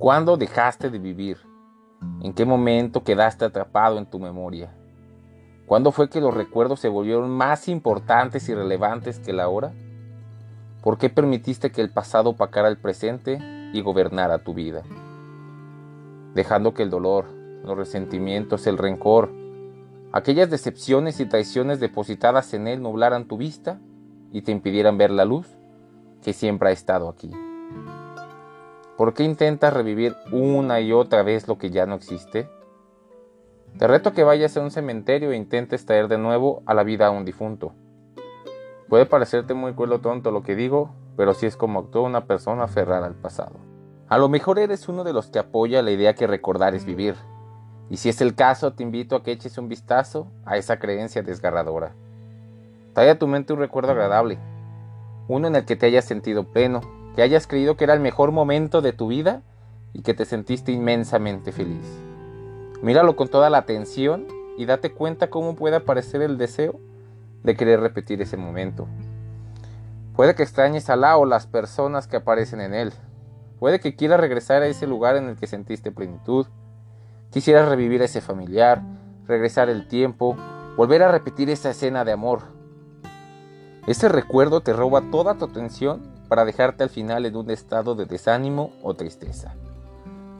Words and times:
¿Cuándo 0.00 0.38
dejaste 0.38 0.88
de 0.88 0.98
vivir? 0.98 1.36
¿En 2.22 2.32
qué 2.32 2.46
momento 2.46 3.04
quedaste 3.04 3.44
atrapado 3.44 3.98
en 3.98 4.06
tu 4.06 4.18
memoria? 4.18 4.72
¿Cuándo 5.66 5.92
fue 5.92 6.08
que 6.08 6.22
los 6.22 6.32
recuerdos 6.32 6.80
se 6.80 6.88
volvieron 6.88 7.28
más 7.28 7.68
importantes 7.68 8.48
y 8.48 8.54
relevantes 8.54 9.18
que 9.18 9.34
la 9.34 9.50
hora? 9.50 9.74
¿Por 10.82 10.96
qué 10.96 11.10
permitiste 11.10 11.70
que 11.70 11.82
el 11.82 11.90
pasado 11.90 12.30
opacara 12.30 12.68
el 12.68 12.78
presente 12.78 13.38
y 13.74 13.82
gobernara 13.82 14.38
tu 14.38 14.54
vida? 14.54 14.84
Dejando 16.34 16.72
que 16.72 16.82
el 16.82 16.88
dolor, 16.88 17.26
los 17.62 17.76
resentimientos, 17.76 18.66
el 18.66 18.78
rencor, 18.78 19.30
aquellas 20.12 20.48
decepciones 20.48 21.20
y 21.20 21.26
traiciones 21.26 21.78
depositadas 21.78 22.54
en 22.54 22.68
él 22.68 22.80
nublaran 22.80 23.28
tu 23.28 23.36
vista 23.36 23.78
y 24.32 24.40
te 24.40 24.50
impidieran 24.50 24.96
ver 24.96 25.10
la 25.10 25.26
luz 25.26 25.46
que 26.22 26.32
siempre 26.32 26.70
ha 26.70 26.72
estado 26.72 27.10
aquí. 27.10 27.30
¿Por 29.00 29.14
qué 29.14 29.24
intentas 29.24 29.72
revivir 29.72 30.14
una 30.30 30.78
y 30.80 30.92
otra 30.92 31.22
vez 31.22 31.48
lo 31.48 31.56
que 31.56 31.70
ya 31.70 31.86
no 31.86 31.94
existe? 31.94 32.50
Te 33.78 33.86
reto 33.86 34.12
que 34.12 34.24
vayas 34.24 34.54
a 34.58 34.60
un 34.60 34.70
cementerio 34.70 35.32
e 35.32 35.36
intentes 35.36 35.86
traer 35.86 36.06
de 36.06 36.18
nuevo 36.18 36.62
a 36.66 36.74
la 36.74 36.82
vida 36.82 37.06
a 37.06 37.10
un 37.10 37.24
difunto. 37.24 37.72
Puede 38.90 39.06
parecerte 39.06 39.54
muy 39.54 39.72
cuelo 39.72 40.02
tonto 40.02 40.30
lo 40.30 40.42
que 40.42 40.54
digo, 40.54 40.90
pero 41.16 41.32
si 41.32 41.46
es 41.46 41.56
como 41.56 41.80
actúa 41.80 42.02
una 42.02 42.26
persona 42.26 42.64
aferrada 42.64 43.06
al 43.06 43.14
pasado. 43.14 43.56
A 44.10 44.18
lo 44.18 44.28
mejor 44.28 44.58
eres 44.58 44.86
uno 44.86 45.02
de 45.02 45.14
los 45.14 45.28
que 45.28 45.38
apoya 45.38 45.80
la 45.80 45.92
idea 45.92 46.14
que 46.14 46.26
recordar 46.26 46.74
es 46.74 46.84
vivir. 46.84 47.14
Y 47.88 47.96
si 47.96 48.10
es 48.10 48.20
el 48.20 48.34
caso, 48.34 48.74
te 48.74 48.82
invito 48.82 49.16
a 49.16 49.22
que 49.22 49.32
eches 49.32 49.56
un 49.56 49.68
vistazo 49.68 50.26
a 50.44 50.58
esa 50.58 50.78
creencia 50.78 51.22
desgarradora. 51.22 51.94
Trae 52.92 53.08
a 53.08 53.18
tu 53.18 53.26
mente 53.26 53.54
un 53.54 53.60
recuerdo 53.60 53.92
agradable, 53.92 54.38
uno 55.26 55.48
en 55.48 55.56
el 55.56 55.64
que 55.64 55.76
te 55.76 55.86
hayas 55.86 56.04
sentido 56.04 56.44
pleno, 56.44 56.99
que 57.14 57.22
hayas 57.22 57.46
creído 57.46 57.76
que 57.76 57.84
era 57.84 57.94
el 57.94 58.00
mejor 58.00 58.32
momento 58.32 58.80
de 58.80 58.92
tu 58.92 59.08
vida 59.08 59.42
y 59.92 60.02
que 60.02 60.14
te 60.14 60.24
sentiste 60.24 60.72
inmensamente 60.72 61.52
feliz. 61.52 61.86
Míralo 62.82 63.16
con 63.16 63.28
toda 63.28 63.50
la 63.50 63.58
atención 63.58 64.26
y 64.56 64.64
date 64.66 64.92
cuenta 64.92 65.30
cómo 65.30 65.56
puede 65.56 65.76
aparecer 65.76 66.22
el 66.22 66.38
deseo 66.38 66.78
de 67.42 67.56
querer 67.56 67.80
repetir 67.80 68.22
ese 68.22 68.36
momento. 68.36 68.86
Puede 70.14 70.34
que 70.34 70.42
extrañes 70.42 70.90
a 70.90 70.96
la 70.96 71.16
o 71.16 71.24
las 71.24 71.46
personas 71.46 72.06
que 72.06 72.16
aparecen 72.16 72.60
en 72.60 72.74
él. 72.74 72.92
Puede 73.58 73.80
que 73.80 73.96
quieras 73.96 74.20
regresar 74.20 74.62
a 74.62 74.66
ese 74.66 74.86
lugar 74.86 75.16
en 75.16 75.28
el 75.28 75.36
que 75.36 75.46
sentiste 75.46 75.92
plenitud. 75.92 76.46
Quisieras 77.30 77.68
revivir 77.68 78.02
a 78.02 78.06
ese 78.06 78.20
familiar, 78.20 78.82
regresar 79.26 79.68
el 79.68 79.88
tiempo, 79.88 80.36
volver 80.76 81.02
a 81.02 81.10
repetir 81.12 81.50
esa 81.50 81.70
escena 81.70 82.04
de 82.04 82.12
amor. 82.12 82.42
Ese 83.86 84.08
recuerdo 84.08 84.60
te 84.60 84.72
roba 84.72 85.02
toda 85.10 85.34
tu 85.34 85.46
atención 85.46 86.19
para 86.30 86.46
dejarte 86.46 86.82
al 86.82 86.88
final 86.88 87.26
en 87.26 87.36
un 87.36 87.50
estado 87.50 87.94
de 87.94 88.06
desánimo 88.06 88.70
o 88.82 88.94
tristeza 88.94 89.54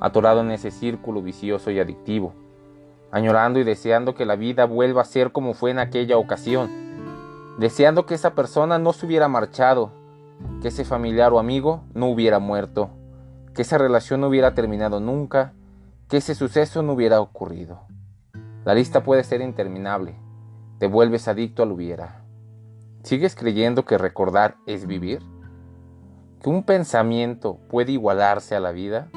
atorado 0.01 0.41
en 0.41 0.51
ese 0.51 0.71
círculo 0.71 1.23
vicioso 1.23 1.71
y 1.71 1.79
adictivo, 1.79 2.33
añorando 3.13 3.61
y 3.61 3.65
deseando 3.65 4.15
que 4.15 4.25
la 4.25 4.35
vida 4.35 4.65
vuelva 4.65 5.03
a 5.03 5.05
ser 5.05 5.31
como 5.31 5.55
fue 5.55 5.71
en 5.71 5.79
aquella 5.79 6.17
ocasión, 6.17 6.71
deseando 7.59 8.07
que 8.07 8.15
esa 8.15 8.35
persona 8.35 8.79
no 8.79 8.93
se 8.93 9.07
hubiera 9.07 9.29
marchado, 9.29 9.93
que 10.63 10.69
ese 10.69 10.85
familiar 10.85 11.33
o 11.33 11.39
amigo 11.39 11.83
no 11.93 12.07
hubiera 12.07 12.39
muerto, 12.39 12.91
que 13.55 13.63
esa 13.63 13.77
relación 13.77 14.23
no 14.23 14.29
hubiera 14.29 14.55
terminado 14.55 15.01
nunca, 15.01 15.53
que 16.09 16.17
ese 16.17 16.35
suceso 16.35 16.83
no 16.83 16.95
hubiera 16.95 17.21
ocurrido. 17.21 17.83
La 18.65 18.75
lista 18.75 19.03
puede 19.03 19.23
ser 19.23 19.43
interminable, 19.43 20.15
te 20.79 20.87
vuelves 20.87 21.29
adicto 21.29 21.63
al 21.63 21.73
hubiera. 21.73 22.25
¿Sigues 23.03 23.35
creyendo 23.35 23.85
que 23.85 23.99
recordar 23.99 24.57
es 24.67 24.87
vivir? 24.87 25.21
¿Que 26.43 26.49
un 26.49 26.63
pensamiento 26.63 27.59
puede 27.69 27.93
igualarse 27.93 28.57
a 28.57 28.61
la 28.61 28.73
vida? 28.73 29.09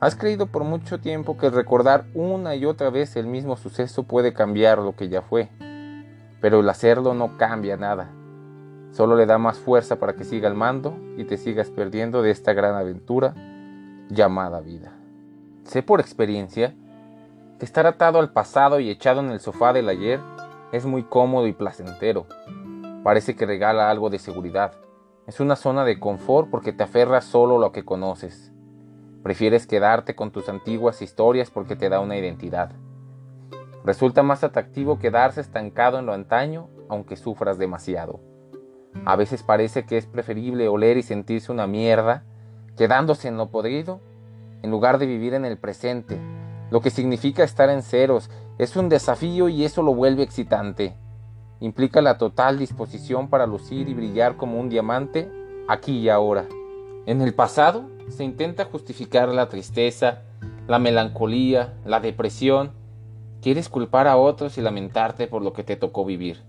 Has 0.00 0.16
creído 0.16 0.48
por 0.48 0.64
mucho 0.64 0.98
tiempo 0.98 1.38
que 1.38 1.50
recordar 1.50 2.04
una 2.14 2.56
y 2.56 2.64
otra 2.64 2.90
vez 2.90 3.14
el 3.14 3.28
mismo 3.28 3.56
suceso 3.56 4.02
puede 4.02 4.32
cambiar 4.32 4.78
lo 4.78 4.96
que 4.96 5.08
ya 5.08 5.22
fue, 5.22 5.50
pero 6.40 6.60
el 6.60 6.68
hacerlo 6.68 7.14
no 7.14 7.36
cambia 7.36 7.76
nada. 7.76 8.10
Solo 8.90 9.14
le 9.14 9.26
da 9.26 9.38
más 9.38 9.58
fuerza 9.58 10.00
para 10.00 10.14
que 10.14 10.24
siga 10.24 10.48
el 10.48 10.54
mando 10.56 10.96
y 11.16 11.22
te 11.22 11.36
sigas 11.36 11.70
perdiendo 11.70 12.22
de 12.22 12.32
esta 12.32 12.54
gran 12.54 12.74
aventura 12.74 13.34
llamada 14.08 14.60
vida. 14.60 14.92
Sé 15.62 15.84
por 15.84 16.00
experiencia 16.00 16.74
que 17.60 17.64
estar 17.64 17.86
atado 17.86 18.18
al 18.18 18.32
pasado 18.32 18.80
y 18.80 18.90
echado 18.90 19.20
en 19.20 19.30
el 19.30 19.38
sofá 19.38 19.72
del 19.72 19.88
ayer 19.88 20.18
es 20.72 20.86
muy 20.86 21.04
cómodo 21.04 21.46
y 21.46 21.52
placentero. 21.52 22.26
Parece 23.04 23.36
que 23.36 23.46
regala 23.46 23.90
algo 23.90 24.10
de 24.10 24.18
seguridad. 24.18 24.72
Es 25.28 25.40
una 25.40 25.56
zona 25.56 25.84
de 25.84 26.00
confort 26.00 26.48
porque 26.48 26.72
te 26.72 26.84
aferras 26.84 27.22
solo 27.22 27.56
a 27.56 27.60
lo 27.60 27.70
que 27.70 27.84
conoces. 27.84 28.50
Prefieres 29.22 29.66
quedarte 29.66 30.16
con 30.16 30.30
tus 30.30 30.48
antiguas 30.48 31.02
historias 31.02 31.50
porque 31.50 31.76
te 31.76 31.90
da 31.90 32.00
una 32.00 32.16
identidad. 32.16 32.72
Resulta 33.84 34.22
más 34.22 34.42
atractivo 34.42 34.98
quedarse 34.98 35.42
estancado 35.42 35.98
en 35.98 36.06
lo 36.06 36.14
antaño 36.14 36.70
aunque 36.88 37.16
sufras 37.16 37.58
demasiado. 37.58 38.20
A 39.04 39.16
veces 39.16 39.42
parece 39.42 39.84
que 39.84 39.98
es 39.98 40.06
preferible 40.06 40.66
oler 40.66 40.96
y 40.96 41.02
sentirse 41.02 41.52
una 41.52 41.66
mierda 41.66 42.24
quedándose 42.78 43.28
en 43.28 43.36
lo 43.36 43.50
podrido 43.50 44.00
en 44.62 44.70
lugar 44.70 44.96
de 44.96 45.04
vivir 45.04 45.34
en 45.34 45.44
el 45.44 45.58
presente. 45.58 46.18
Lo 46.70 46.80
que 46.80 46.88
significa 46.88 47.44
estar 47.44 47.68
en 47.68 47.82
ceros 47.82 48.30
es 48.56 48.76
un 48.76 48.88
desafío 48.88 49.50
y 49.50 49.66
eso 49.66 49.82
lo 49.82 49.94
vuelve 49.94 50.22
excitante. 50.22 50.96
Implica 51.60 52.00
la 52.00 52.18
total 52.18 52.58
disposición 52.58 53.28
para 53.28 53.46
lucir 53.46 53.88
y 53.88 53.94
brillar 53.94 54.36
como 54.36 54.60
un 54.60 54.68
diamante 54.68 55.30
aquí 55.66 55.98
y 55.98 56.08
ahora. 56.08 56.46
En 57.06 57.20
el 57.20 57.34
pasado 57.34 57.88
se 58.08 58.22
intenta 58.22 58.64
justificar 58.64 59.28
la 59.28 59.48
tristeza, 59.48 60.22
la 60.68 60.78
melancolía, 60.78 61.74
la 61.84 62.00
depresión. 62.00 62.72
Quieres 63.42 63.68
culpar 63.68 64.06
a 64.06 64.16
otros 64.16 64.56
y 64.56 64.60
lamentarte 64.60 65.26
por 65.26 65.42
lo 65.42 65.52
que 65.52 65.64
te 65.64 65.76
tocó 65.76 66.04
vivir, 66.04 66.42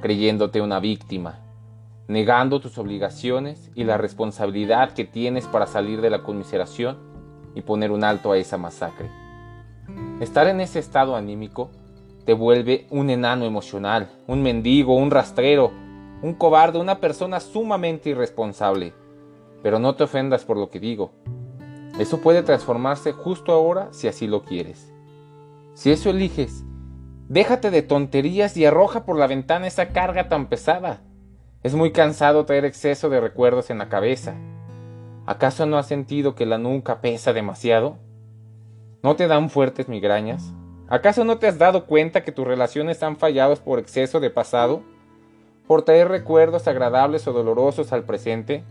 creyéndote 0.00 0.60
una 0.60 0.80
víctima, 0.80 1.38
negando 2.08 2.60
tus 2.60 2.78
obligaciones 2.78 3.70
y 3.74 3.84
la 3.84 3.96
responsabilidad 3.96 4.92
que 4.92 5.04
tienes 5.04 5.46
para 5.46 5.66
salir 5.66 6.00
de 6.00 6.10
la 6.10 6.22
conmiseración 6.22 6.98
y 7.54 7.62
poner 7.62 7.92
un 7.92 8.02
alto 8.02 8.32
a 8.32 8.38
esa 8.38 8.58
masacre. 8.58 9.08
Estar 10.20 10.46
en 10.48 10.60
ese 10.60 10.78
estado 10.78 11.16
anímico 11.16 11.70
te 12.24 12.34
vuelve 12.34 12.86
un 12.90 13.10
enano 13.10 13.44
emocional, 13.44 14.10
un 14.26 14.42
mendigo, 14.42 14.94
un 14.96 15.10
rastrero, 15.10 15.72
un 16.22 16.34
cobarde, 16.34 16.78
una 16.78 17.00
persona 17.00 17.40
sumamente 17.40 18.10
irresponsable 18.10 18.94
pero 19.62 19.78
no 19.78 19.94
te 19.94 20.04
ofendas 20.04 20.44
por 20.44 20.56
lo 20.56 20.68
que 20.68 20.80
digo. 20.80 21.12
Eso 21.98 22.20
puede 22.20 22.42
transformarse 22.42 23.12
justo 23.12 23.52
ahora 23.52 23.88
si 23.92 24.08
así 24.08 24.26
lo 24.26 24.44
quieres. 24.44 24.92
Si 25.74 25.90
eso 25.90 26.10
eliges, 26.10 26.64
déjate 27.28 27.70
de 27.70 27.82
tonterías 27.82 28.56
y 28.56 28.66
arroja 28.66 29.04
por 29.04 29.16
la 29.16 29.26
ventana 29.26 29.66
esa 29.66 29.88
carga 29.88 30.28
tan 30.28 30.48
pesada. 30.48 31.00
Es 31.62 31.74
muy 31.74 31.92
cansado 31.92 32.44
traer 32.44 32.64
exceso 32.64 33.08
de 33.08 33.20
recuerdos 33.20 33.70
en 33.70 33.78
la 33.78 33.88
cabeza. 33.88 34.34
¿Acaso 35.26 35.64
no 35.66 35.78
has 35.78 35.86
sentido 35.86 36.34
que 36.34 36.46
la 36.46 36.58
nuca 36.58 37.00
pesa 37.00 37.32
demasiado? 37.32 37.98
¿No 39.02 39.14
te 39.14 39.28
dan 39.28 39.48
fuertes 39.48 39.88
migrañas? 39.88 40.52
¿Acaso 40.92 41.24
no 41.24 41.38
te 41.38 41.46
has 41.48 41.58
dado 41.58 41.86
cuenta 41.86 42.22
que 42.22 42.32
tus 42.32 42.46
relaciones 42.46 43.02
han 43.02 43.16
fallado 43.16 43.56
por 43.56 43.78
exceso 43.78 44.20
de 44.20 44.30
pasado? 44.30 44.82
¿Por 45.66 45.82
traer 45.82 46.08
recuerdos 46.08 46.68
agradables 46.68 47.26
o 47.26 47.32
dolorosos 47.32 47.92
al 47.92 48.04
presente? 48.04 48.62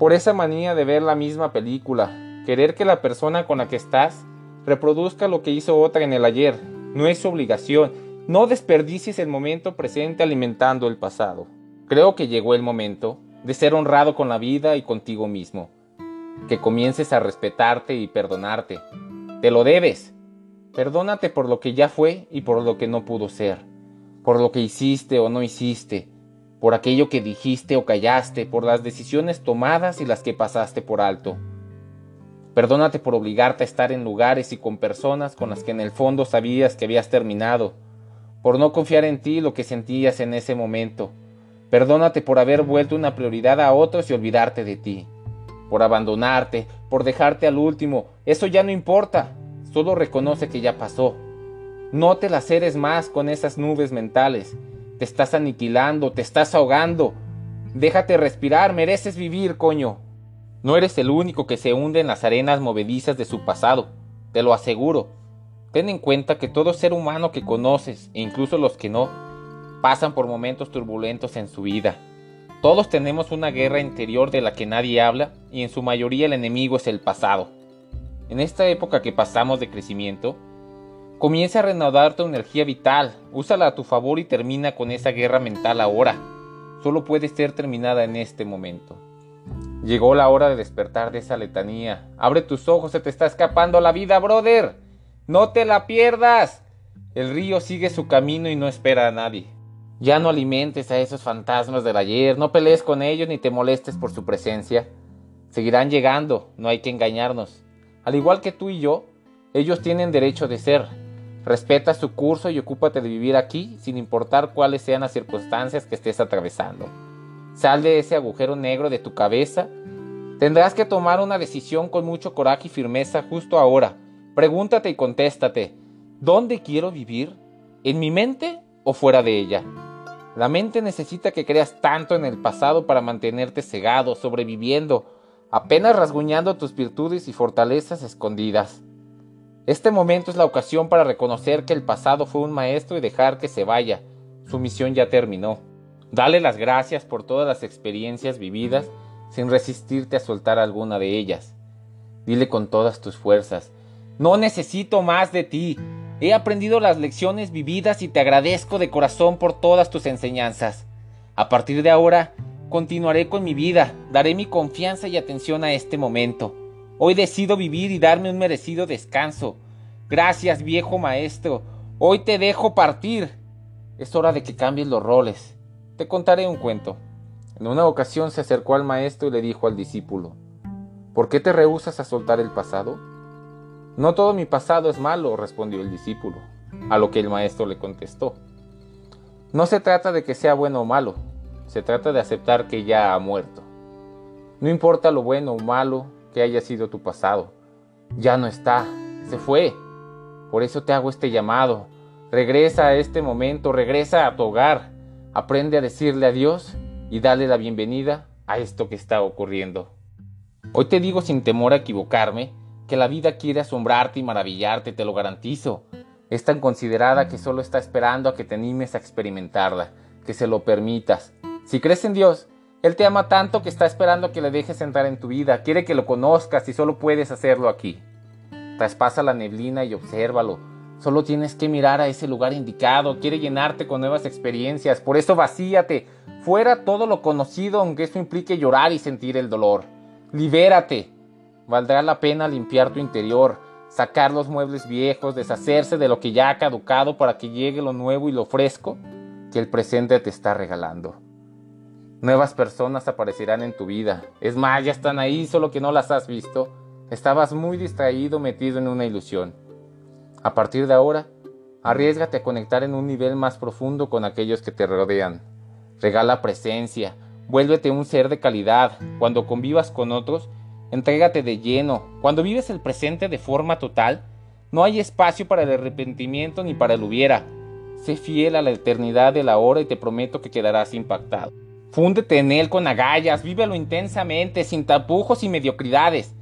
por 0.00 0.14
esa 0.14 0.32
manía 0.32 0.74
de 0.74 0.86
ver 0.86 1.02
la 1.02 1.14
misma 1.14 1.52
película, 1.52 2.42
querer 2.46 2.74
que 2.74 2.86
la 2.86 3.02
persona 3.02 3.44
con 3.44 3.58
la 3.58 3.68
que 3.68 3.76
estás 3.76 4.24
reproduzca 4.64 5.28
lo 5.28 5.42
que 5.42 5.50
hizo 5.50 5.78
otra 5.78 6.02
en 6.02 6.14
el 6.14 6.24
ayer. 6.24 6.58
No 6.94 7.06
es 7.06 7.18
su 7.18 7.28
obligación. 7.28 7.92
No 8.26 8.46
desperdicies 8.46 9.18
el 9.18 9.28
momento 9.28 9.76
presente 9.76 10.22
alimentando 10.22 10.88
el 10.88 10.96
pasado. 10.96 11.48
Creo 11.86 12.14
que 12.14 12.28
llegó 12.28 12.54
el 12.54 12.62
momento 12.62 13.18
de 13.44 13.52
ser 13.52 13.74
honrado 13.74 14.14
con 14.14 14.30
la 14.30 14.38
vida 14.38 14.74
y 14.76 14.82
contigo 14.82 15.28
mismo. 15.28 15.68
Que 16.48 16.58
comiences 16.58 17.12
a 17.12 17.20
respetarte 17.20 17.94
y 17.94 18.08
perdonarte. 18.08 18.80
Te 19.42 19.50
lo 19.50 19.64
debes. 19.64 20.14
Perdónate 20.74 21.30
por 21.30 21.48
lo 21.48 21.60
que 21.60 21.74
ya 21.74 21.88
fue 21.88 22.26
y 22.30 22.42
por 22.42 22.62
lo 22.62 22.78
que 22.78 22.88
no 22.88 23.04
pudo 23.04 23.28
ser. 23.28 23.58
Por 24.24 24.40
lo 24.40 24.52
que 24.52 24.60
hiciste 24.60 25.18
o 25.18 25.28
no 25.28 25.42
hiciste 25.42 26.08
por 26.60 26.74
aquello 26.74 27.08
que 27.08 27.22
dijiste 27.22 27.76
o 27.76 27.86
callaste, 27.86 28.44
por 28.44 28.64
las 28.64 28.82
decisiones 28.82 29.40
tomadas 29.40 30.00
y 30.00 30.04
las 30.04 30.22
que 30.22 30.34
pasaste 30.34 30.82
por 30.82 31.00
alto. 31.00 31.38
Perdónate 32.54 32.98
por 32.98 33.14
obligarte 33.14 33.64
a 33.64 33.66
estar 33.66 33.92
en 33.92 34.04
lugares 34.04 34.52
y 34.52 34.58
con 34.58 34.76
personas 34.76 35.34
con 35.34 35.48
las 35.48 35.64
que 35.64 35.70
en 35.70 35.80
el 35.80 35.90
fondo 35.90 36.26
sabías 36.26 36.76
que 36.76 36.84
habías 36.84 37.08
terminado, 37.08 37.72
por 38.42 38.58
no 38.58 38.72
confiar 38.72 39.04
en 39.04 39.22
ti 39.22 39.40
lo 39.40 39.54
que 39.54 39.64
sentías 39.64 40.20
en 40.20 40.34
ese 40.34 40.54
momento. 40.54 41.12
Perdónate 41.70 42.20
por 42.20 42.38
haber 42.38 42.62
vuelto 42.62 42.94
una 42.94 43.14
prioridad 43.14 43.60
a 43.60 43.72
otros 43.72 44.10
y 44.10 44.12
olvidarte 44.12 44.62
de 44.62 44.76
ti, 44.76 45.06
por 45.70 45.82
abandonarte, 45.82 46.66
por 46.90 47.04
dejarte 47.04 47.46
al 47.46 47.56
último. 47.56 48.08
Eso 48.26 48.46
ya 48.46 48.62
no 48.62 48.70
importa, 48.70 49.32
solo 49.72 49.94
reconoce 49.94 50.48
que 50.48 50.60
ya 50.60 50.78
pasó. 50.78 51.16
No 51.92 52.16
te 52.18 52.30
las 52.30 52.50
eres 52.50 52.76
más 52.76 53.08
con 53.08 53.28
esas 53.28 53.58
nubes 53.58 53.92
mentales 53.92 54.56
te 55.00 55.04
estás 55.06 55.32
aniquilando, 55.32 56.12
te 56.12 56.20
estás 56.20 56.54
ahogando. 56.54 57.14
Déjate 57.72 58.18
respirar, 58.18 58.74
mereces 58.74 59.16
vivir, 59.16 59.56
coño. 59.56 59.96
No 60.62 60.76
eres 60.76 60.98
el 60.98 61.08
único 61.08 61.46
que 61.46 61.56
se 61.56 61.72
hunde 61.72 62.00
en 62.00 62.06
las 62.06 62.22
arenas 62.22 62.60
movedizas 62.60 63.16
de 63.16 63.24
su 63.24 63.46
pasado, 63.46 63.88
te 64.32 64.42
lo 64.42 64.52
aseguro. 64.52 65.08
Ten 65.72 65.88
en 65.88 65.98
cuenta 65.98 66.36
que 66.36 66.48
todo 66.48 66.74
ser 66.74 66.92
humano 66.92 67.32
que 67.32 67.42
conoces, 67.42 68.10
e 68.12 68.20
incluso 68.20 68.58
los 68.58 68.76
que 68.76 68.90
no, 68.90 69.08
pasan 69.80 70.12
por 70.12 70.26
momentos 70.26 70.70
turbulentos 70.70 71.34
en 71.38 71.48
su 71.48 71.62
vida. 71.62 71.96
Todos 72.60 72.90
tenemos 72.90 73.32
una 73.32 73.50
guerra 73.50 73.80
interior 73.80 74.30
de 74.30 74.42
la 74.42 74.52
que 74.52 74.66
nadie 74.66 75.00
habla 75.00 75.32
y 75.50 75.62
en 75.62 75.70
su 75.70 75.80
mayoría 75.82 76.26
el 76.26 76.34
enemigo 76.34 76.76
es 76.76 76.86
el 76.86 77.00
pasado. 77.00 77.48
En 78.30 78.38
esta 78.38 78.68
época 78.68 79.02
que 79.02 79.10
pasamos 79.10 79.58
de 79.58 79.68
crecimiento, 79.70 80.36
comienza 81.18 81.58
a 81.58 81.62
renovar 81.62 82.14
tu 82.14 82.24
energía 82.24 82.64
vital, 82.64 83.16
úsala 83.32 83.66
a 83.66 83.74
tu 83.74 83.82
favor 83.82 84.20
y 84.20 84.24
termina 84.24 84.76
con 84.76 84.92
esa 84.92 85.10
guerra 85.10 85.40
mental 85.40 85.80
ahora. 85.80 86.14
Solo 86.84 87.04
puede 87.04 87.26
ser 87.26 87.50
terminada 87.50 88.04
en 88.04 88.14
este 88.14 88.44
momento. 88.44 88.96
Llegó 89.82 90.14
la 90.14 90.28
hora 90.28 90.48
de 90.48 90.54
despertar 90.54 91.10
de 91.10 91.18
esa 91.18 91.36
letanía. 91.36 92.08
Abre 92.18 92.42
tus 92.42 92.68
ojos, 92.68 92.92
se 92.92 93.00
te 93.00 93.10
está 93.10 93.26
escapando 93.26 93.80
la 93.80 93.90
vida, 93.90 94.16
brother. 94.20 94.76
No 95.26 95.50
te 95.50 95.64
la 95.64 95.88
pierdas. 95.88 96.62
El 97.16 97.34
río 97.34 97.60
sigue 97.60 97.90
su 97.90 98.06
camino 98.06 98.48
y 98.48 98.54
no 98.54 98.68
espera 98.68 99.08
a 99.08 99.10
nadie. 99.10 99.48
Ya 99.98 100.20
no 100.20 100.28
alimentes 100.28 100.92
a 100.92 100.98
esos 100.98 101.20
fantasmas 101.20 101.82
del 101.82 101.96
ayer, 101.96 102.38
no 102.38 102.52
pelees 102.52 102.84
con 102.84 103.02
ellos 103.02 103.26
ni 103.26 103.38
te 103.38 103.50
molestes 103.50 103.96
por 103.96 104.12
su 104.12 104.24
presencia. 104.24 104.86
Seguirán 105.50 105.90
llegando, 105.90 106.52
no 106.56 106.68
hay 106.68 106.78
que 106.78 106.90
engañarnos. 106.90 107.64
Al 108.04 108.14
igual 108.14 108.40
que 108.40 108.52
tú 108.52 108.70
y 108.70 108.80
yo, 108.80 109.04
ellos 109.52 109.82
tienen 109.82 110.12
derecho 110.12 110.48
de 110.48 110.58
ser. 110.58 110.86
Respeta 111.44 111.94
su 111.94 112.14
curso 112.14 112.50
y 112.50 112.58
ocúpate 112.58 113.00
de 113.00 113.08
vivir 113.08 113.36
aquí 113.36 113.76
sin 113.80 113.96
importar 113.96 114.52
cuáles 114.54 114.82
sean 114.82 115.00
las 115.00 115.12
circunstancias 115.12 115.86
que 115.86 115.94
estés 115.94 116.20
atravesando. 116.20 116.86
Sal 117.54 117.82
de 117.82 117.98
ese 117.98 118.16
agujero 118.16 118.56
negro 118.56 118.90
de 118.90 118.98
tu 118.98 119.14
cabeza. 119.14 119.68
Tendrás 120.38 120.72
que 120.72 120.84
tomar 120.84 121.20
una 121.20 121.38
decisión 121.38 121.88
con 121.88 122.04
mucho 122.04 122.34
coraje 122.34 122.68
y 122.68 122.70
firmeza 122.70 123.22
justo 123.28 123.58
ahora. 123.58 123.96
Pregúntate 124.34 124.88
y 124.88 124.94
contéstate, 124.94 125.74
¿dónde 126.20 126.62
quiero 126.62 126.90
vivir? 126.90 127.36
¿En 127.84 127.98
mi 127.98 128.10
mente 128.10 128.60
o 128.84 128.92
fuera 128.92 129.22
de 129.22 129.38
ella? 129.38 129.62
La 130.36 130.48
mente 130.48 130.80
necesita 130.80 131.32
que 131.32 131.44
creas 131.44 131.80
tanto 131.82 132.14
en 132.14 132.24
el 132.24 132.38
pasado 132.38 132.86
para 132.86 133.00
mantenerte 133.00 133.60
cegado, 133.60 134.14
sobreviviendo, 134.14 135.19
apenas 135.50 135.96
rasguñando 135.96 136.56
tus 136.56 136.74
virtudes 136.74 137.28
y 137.28 137.32
fortalezas 137.32 138.02
escondidas. 138.02 138.80
Este 139.66 139.90
momento 139.90 140.30
es 140.30 140.36
la 140.36 140.44
ocasión 140.44 140.88
para 140.88 141.04
reconocer 141.04 141.64
que 141.64 141.72
el 141.72 141.82
pasado 141.82 142.26
fue 142.26 142.42
un 142.42 142.52
maestro 142.52 142.96
y 142.96 143.00
dejar 143.00 143.38
que 143.38 143.48
se 143.48 143.64
vaya. 143.64 144.00
Su 144.46 144.58
misión 144.58 144.94
ya 144.94 145.10
terminó. 145.10 145.58
Dale 146.12 146.40
las 146.40 146.56
gracias 146.56 147.04
por 147.04 147.22
todas 147.22 147.46
las 147.46 147.62
experiencias 147.62 148.38
vividas 148.38 148.90
sin 149.30 149.48
resistirte 149.48 150.16
a 150.16 150.20
soltar 150.20 150.58
alguna 150.58 150.98
de 150.98 151.18
ellas. 151.18 151.54
Dile 152.26 152.48
con 152.48 152.68
todas 152.68 153.00
tus 153.00 153.16
fuerzas, 153.16 153.70
no 154.18 154.36
necesito 154.36 155.02
más 155.02 155.32
de 155.32 155.44
ti. 155.44 155.78
He 156.20 156.34
aprendido 156.34 156.80
las 156.80 156.98
lecciones 156.98 157.52
vividas 157.52 158.02
y 158.02 158.08
te 158.08 158.20
agradezco 158.20 158.78
de 158.78 158.90
corazón 158.90 159.38
por 159.38 159.58
todas 159.58 159.88
tus 159.88 160.04
enseñanzas. 160.04 160.84
A 161.36 161.48
partir 161.48 161.82
de 161.82 161.90
ahora, 161.90 162.34
Continuaré 162.70 163.28
con 163.28 163.42
mi 163.42 163.52
vida, 163.52 163.92
daré 164.12 164.36
mi 164.36 164.46
confianza 164.46 165.08
y 165.08 165.16
atención 165.16 165.64
a 165.64 165.72
este 165.72 165.98
momento. 165.98 166.54
Hoy 166.98 167.14
decido 167.14 167.56
vivir 167.56 167.90
y 167.90 167.98
darme 167.98 168.30
un 168.30 168.38
merecido 168.38 168.86
descanso. 168.86 169.56
Gracias, 170.08 170.62
viejo 170.62 170.96
maestro. 170.96 171.62
Hoy 171.98 172.20
te 172.20 172.38
dejo 172.38 172.76
partir. 172.76 173.36
Es 173.98 174.14
hora 174.14 174.32
de 174.32 174.44
que 174.44 174.54
cambies 174.54 174.86
los 174.86 175.02
roles. 175.02 175.58
Te 175.96 176.06
contaré 176.06 176.46
un 176.46 176.58
cuento. 176.58 176.96
En 177.58 177.66
una 177.66 177.84
ocasión 177.86 178.30
se 178.30 178.42
acercó 178.42 178.76
al 178.76 178.84
maestro 178.84 179.26
y 179.26 179.32
le 179.32 179.42
dijo 179.42 179.66
al 179.66 179.74
discípulo, 179.74 180.36
¿Por 181.12 181.28
qué 181.28 181.40
te 181.40 181.52
rehusas 181.52 181.98
a 181.98 182.04
soltar 182.04 182.38
el 182.38 182.52
pasado? 182.52 183.00
No 183.96 184.14
todo 184.14 184.32
mi 184.32 184.44
pasado 184.44 184.90
es 184.90 185.00
malo, 185.00 185.36
respondió 185.36 185.80
el 185.80 185.90
discípulo, 185.90 186.36
a 186.88 186.98
lo 186.98 187.10
que 187.10 187.18
el 187.18 187.30
maestro 187.30 187.66
le 187.66 187.78
contestó. 187.78 188.34
No 189.52 189.66
se 189.66 189.80
trata 189.80 190.12
de 190.12 190.22
que 190.22 190.36
sea 190.36 190.54
bueno 190.54 190.82
o 190.82 190.84
malo, 190.84 191.16
se 191.70 191.82
trata 191.82 192.12
de 192.12 192.18
aceptar 192.18 192.66
que 192.66 192.82
ya 192.82 193.14
ha 193.14 193.18
muerto. 193.20 193.62
No 194.60 194.68
importa 194.68 195.12
lo 195.12 195.22
bueno 195.22 195.52
o 195.52 195.58
malo 195.60 196.06
que 196.34 196.42
haya 196.42 196.60
sido 196.60 196.90
tu 196.90 197.00
pasado, 197.00 197.52
ya 198.18 198.36
no 198.36 198.48
está, 198.48 198.86
se 199.28 199.38
fue. 199.38 199.72
Por 200.50 200.64
eso 200.64 200.82
te 200.82 200.92
hago 200.92 201.10
este 201.10 201.30
llamado. 201.30 201.86
Regresa 202.32 202.88
a 202.88 202.96
este 202.96 203.22
momento, 203.22 203.70
regresa 203.70 204.26
a 204.26 204.34
tu 204.34 204.42
hogar, 204.42 204.90
aprende 205.32 205.78
a 205.78 205.80
decirle 205.80 206.26
adiós 206.26 206.76
y 207.08 207.20
dale 207.20 207.46
la 207.46 207.56
bienvenida 207.56 208.26
a 208.48 208.58
esto 208.58 208.88
que 208.88 208.96
está 208.96 209.22
ocurriendo. 209.22 209.92
Hoy 210.72 210.86
te 210.86 210.98
digo 210.98 211.22
sin 211.22 211.42
temor 211.44 211.72
a 211.72 211.76
equivocarme 211.76 212.52
que 212.88 212.96
la 212.96 213.06
vida 213.06 213.36
quiere 213.36 213.60
asombrarte 213.60 214.18
y 214.18 214.24
maravillarte, 214.24 214.92
te 214.92 215.04
lo 215.04 215.14
garantizo. 215.14 215.84
Es 216.30 216.44
tan 216.44 216.58
considerada 216.58 217.28
que 217.28 217.38
solo 217.38 217.62
está 217.62 217.78
esperando 217.78 218.28
a 218.28 218.34
que 218.34 218.42
te 218.42 218.56
animes 218.56 218.96
a 218.96 218.98
experimentarla, 218.98 219.92
que 220.26 220.34
se 220.34 220.48
lo 220.48 220.64
permitas, 220.64 221.32
si 221.70 221.78
crees 221.78 222.04
en 222.04 222.14
Dios, 222.14 222.48
Él 222.82 222.96
te 222.96 223.06
ama 223.06 223.28
tanto 223.28 223.62
que 223.62 223.68
está 223.68 223.86
esperando 223.86 224.32
que 224.32 224.40
le 224.40 224.50
dejes 224.50 224.80
entrar 224.80 225.06
en 225.06 225.20
tu 225.20 225.28
vida, 225.28 225.62
quiere 225.62 225.84
que 225.84 225.94
lo 225.94 226.04
conozcas 226.04 226.68
y 226.68 226.72
solo 226.72 226.98
puedes 226.98 227.30
hacerlo 227.30 227.68
aquí. 227.68 228.02
Traspasa 228.76 229.22
la 229.22 229.34
neblina 229.34 229.84
y 229.84 229.94
obsérvalo. 229.94 230.58
Solo 230.98 231.22
tienes 231.22 231.54
que 231.54 231.68
mirar 231.68 232.00
a 232.00 232.08
ese 232.08 232.26
lugar 232.26 232.54
indicado, 232.54 233.20
quiere 233.20 233.38
llenarte 233.38 233.86
con 233.86 234.00
nuevas 234.00 234.26
experiencias, 234.26 235.00
por 235.00 235.16
eso 235.16 235.36
vacíate, 235.36 236.08
fuera 236.42 236.84
todo 236.84 237.06
lo 237.06 237.22
conocido 237.22 237.78
aunque 237.78 238.02
eso 238.02 238.18
implique 238.18 238.58
llorar 238.58 238.90
y 238.90 238.98
sentir 238.98 239.36
el 239.36 239.48
dolor. 239.48 239.84
Libérate. 240.32 241.08
Valdrá 241.68 242.02
la 242.02 242.18
pena 242.18 242.48
limpiar 242.48 242.90
tu 242.90 242.98
interior, 242.98 243.60
sacar 243.88 244.32
los 244.32 244.48
muebles 244.48 244.88
viejos, 244.88 245.36
deshacerse 245.36 245.98
de 245.98 246.08
lo 246.08 246.18
que 246.18 246.32
ya 246.32 246.50
ha 246.50 246.58
caducado 246.58 247.16
para 247.16 247.38
que 247.38 247.50
llegue 247.50 247.80
lo 247.80 247.92
nuevo 247.92 248.28
y 248.28 248.32
lo 248.32 248.44
fresco 248.44 248.98
que 249.52 249.60
el 249.60 249.68
presente 249.68 250.18
te 250.18 250.30
está 250.30 250.52
regalando. 250.52 251.29
Nuevas 252.22 252.52
personas 252.52 253.08
aparecerán 253.08 253.62
en 253.62 253.74
tu 253.74 253.86
vida. 253.86 254.22
Es 254.42 254.54
más, 254.54 254.84
ya 254.84 254.92
están 254.92 255.18
ahí, 255.18 255.46
solo 255.46 255.70
que 255.70 255.80
no 255.80 255.90
las 255.90 256.10
has 256.10 256.26
visto. 256.26 256.68
Estabas 257.10 257.54
muy 257.54 257.78
distraído, 257.78 258.38
metido 258.38 258.78
en 258.78 258.88
una 258.88 259.06
ilusión. 259.06 259.54
A 260.42 260.52
partir 260.52 260.86
de 260.86 260.92
ahora, 260.92 261.28
arriesgate 261.82 262.36
a 262.36 262.42
conectar 262.42 262.82
en 262.84 262.94
un 262.94 263.06
nivel 263.06 263.36
más 263.36 263.56
profundo 263.56 264.10
con 264.10 264.26
aquellos 264.26 264.60
que 264.60 264.70
te 264.70 264.86
rodean. 264.86 265.40
Regala 265.98 266.42
presencia, 266.42 267.16
vuélvete 267.48 267.90
un 267.90 268.04
ser 268.04 268.28
de 268.28 268.38
calidad. 268.38 268.98
Cuando 269.18 269.46
convivas 269.46 269.90
con 269.90 270.12
otros, 270.12 270.50
entrégate 270.90 271.42
de 271.42 271.58
lleno. 271.58 272.04
Cuando 272.20 272.42
vives 272.42 272.68
el 272.68 272.80
presente 272.80 273.30
de 273.30 273.38
forma 273.38 273.78
total, 273.78 274.26
no 274.72 274.84
hay 274.84 275.00
espacio 275.00 275.48
para 275.48 275.62
el 275.62 275.72
arrepentimiento 275.72 276.64
ni 276.64 276.74
para 276.74 276.92
el 276.92 277.02
hubiera. 277.02 277.46
Sé 277.96 278.16
fiel 278.16 278.56
a 278.56 278.62
la 278.62 278.72
eternidad 278.72 279.32
de 279.32 279.42
la 279.42 279.56
hora 279.56 279.80
y 279.80 279.86
te 279.86 279.96
prometo 279.96 280.42
que 280.42 280.50
quedarás 280.50 280.92
impactado. 280.92 281.69
Fúndete 281.92 282.38
en 282.38 282.52
él 282.52 282.68
con 282.68 282.86
agallas, 282.86 283.42
vívelo 283.42 283.74
intensamente, 283.74 284.62
sin 284.62 284.86
tapujos 284.86 285.42
y 285.42 285.48
mediocridades. 285.48 286.36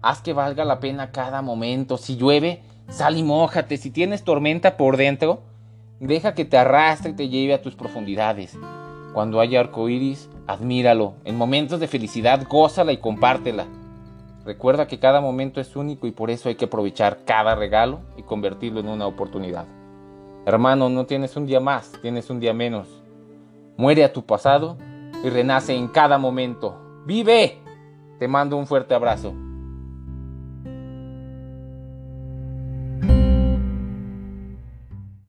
Haz 0.00 0.20
que 0.20 0.32
valga 0.32 0.64
la 0.64 0.78
pena 0.78 1.10
cada 1.10 1.42
momento. 1.42 1.96
Si 1.96 2.16
llueve, 2.16 2.62
sal 2.88 3.16
y 3.16 3.24
mójate. 3.24 3.78
Si 3.78 3.90
tienes 3.90 4.22
tormenta 4.22 4.76
por 4.76 4.96
dentro, 4.96 5.42
deja 5.98 6.34
que 6.34 6.44
te 6.44 6.56
arrastre 6.56 7.10
y 7.10 7.14
te 7.14 7.28
lleve 7.28 7.54
a 7.54 7.62
tus 7.62 7.74
profundidades. 7.74 8.56
Cuando 9.12 9.40
haya 9.40 9.58
arco 9.58 9.88
iris, 9.88 10.30
admíralo. 10.46 11.14
En 11.24 11.36
momentos 11.36 11.80
de 11.80 11.88
felicidad, 11.88 12.46
gózala 12.48 12.92
y 12.92 12.98
compártela. 12.98 13.66
Recuerda 14.44 14.86
que 14.86 15.00
cada 15.00 15.20
momento 15.20 15.60
es 15.60 15.74
único 15.74 16.06
y 16.06 16.12
por 16.12 16.30
eso 16.30 16.48
hay 16.48 16.54
que 16.54 16.66
aprovechar 16.66 17.24
cada 17.24 17.56
regalo 17.56 18.00
y 18.16 18.22
convertirlo 18.22 18.78
en 18.78 18.88
una 18.88 19.06
oportunidad. 19.06 19.66
Hermano, 20.46 20.88
no 20.88 21.06
tienes 21.06 21.36
un 21.36 21.46
día 21.46 21.60
más, 21.60 21.92
tienes 22.02 22.30
un 22.30 22.38
día 22.38 22.52
menos. 22.52 22.88
Muere 23.76 24.04
a 24.04 24.12
tu 24.12 24.24
pasado 24.24 24.76
y 25.22 25.30
renace 25.30 25.74
en 25.74 25.88
cada 25.88 26.18
momento. 26.18 27.02
¡Vive! 27.06 27.62
Te 28.18 28.28
mando 28.28 28.56
un 28.56 28.66
fuerte 28.66 28.94
abrazo. 28.94 29.34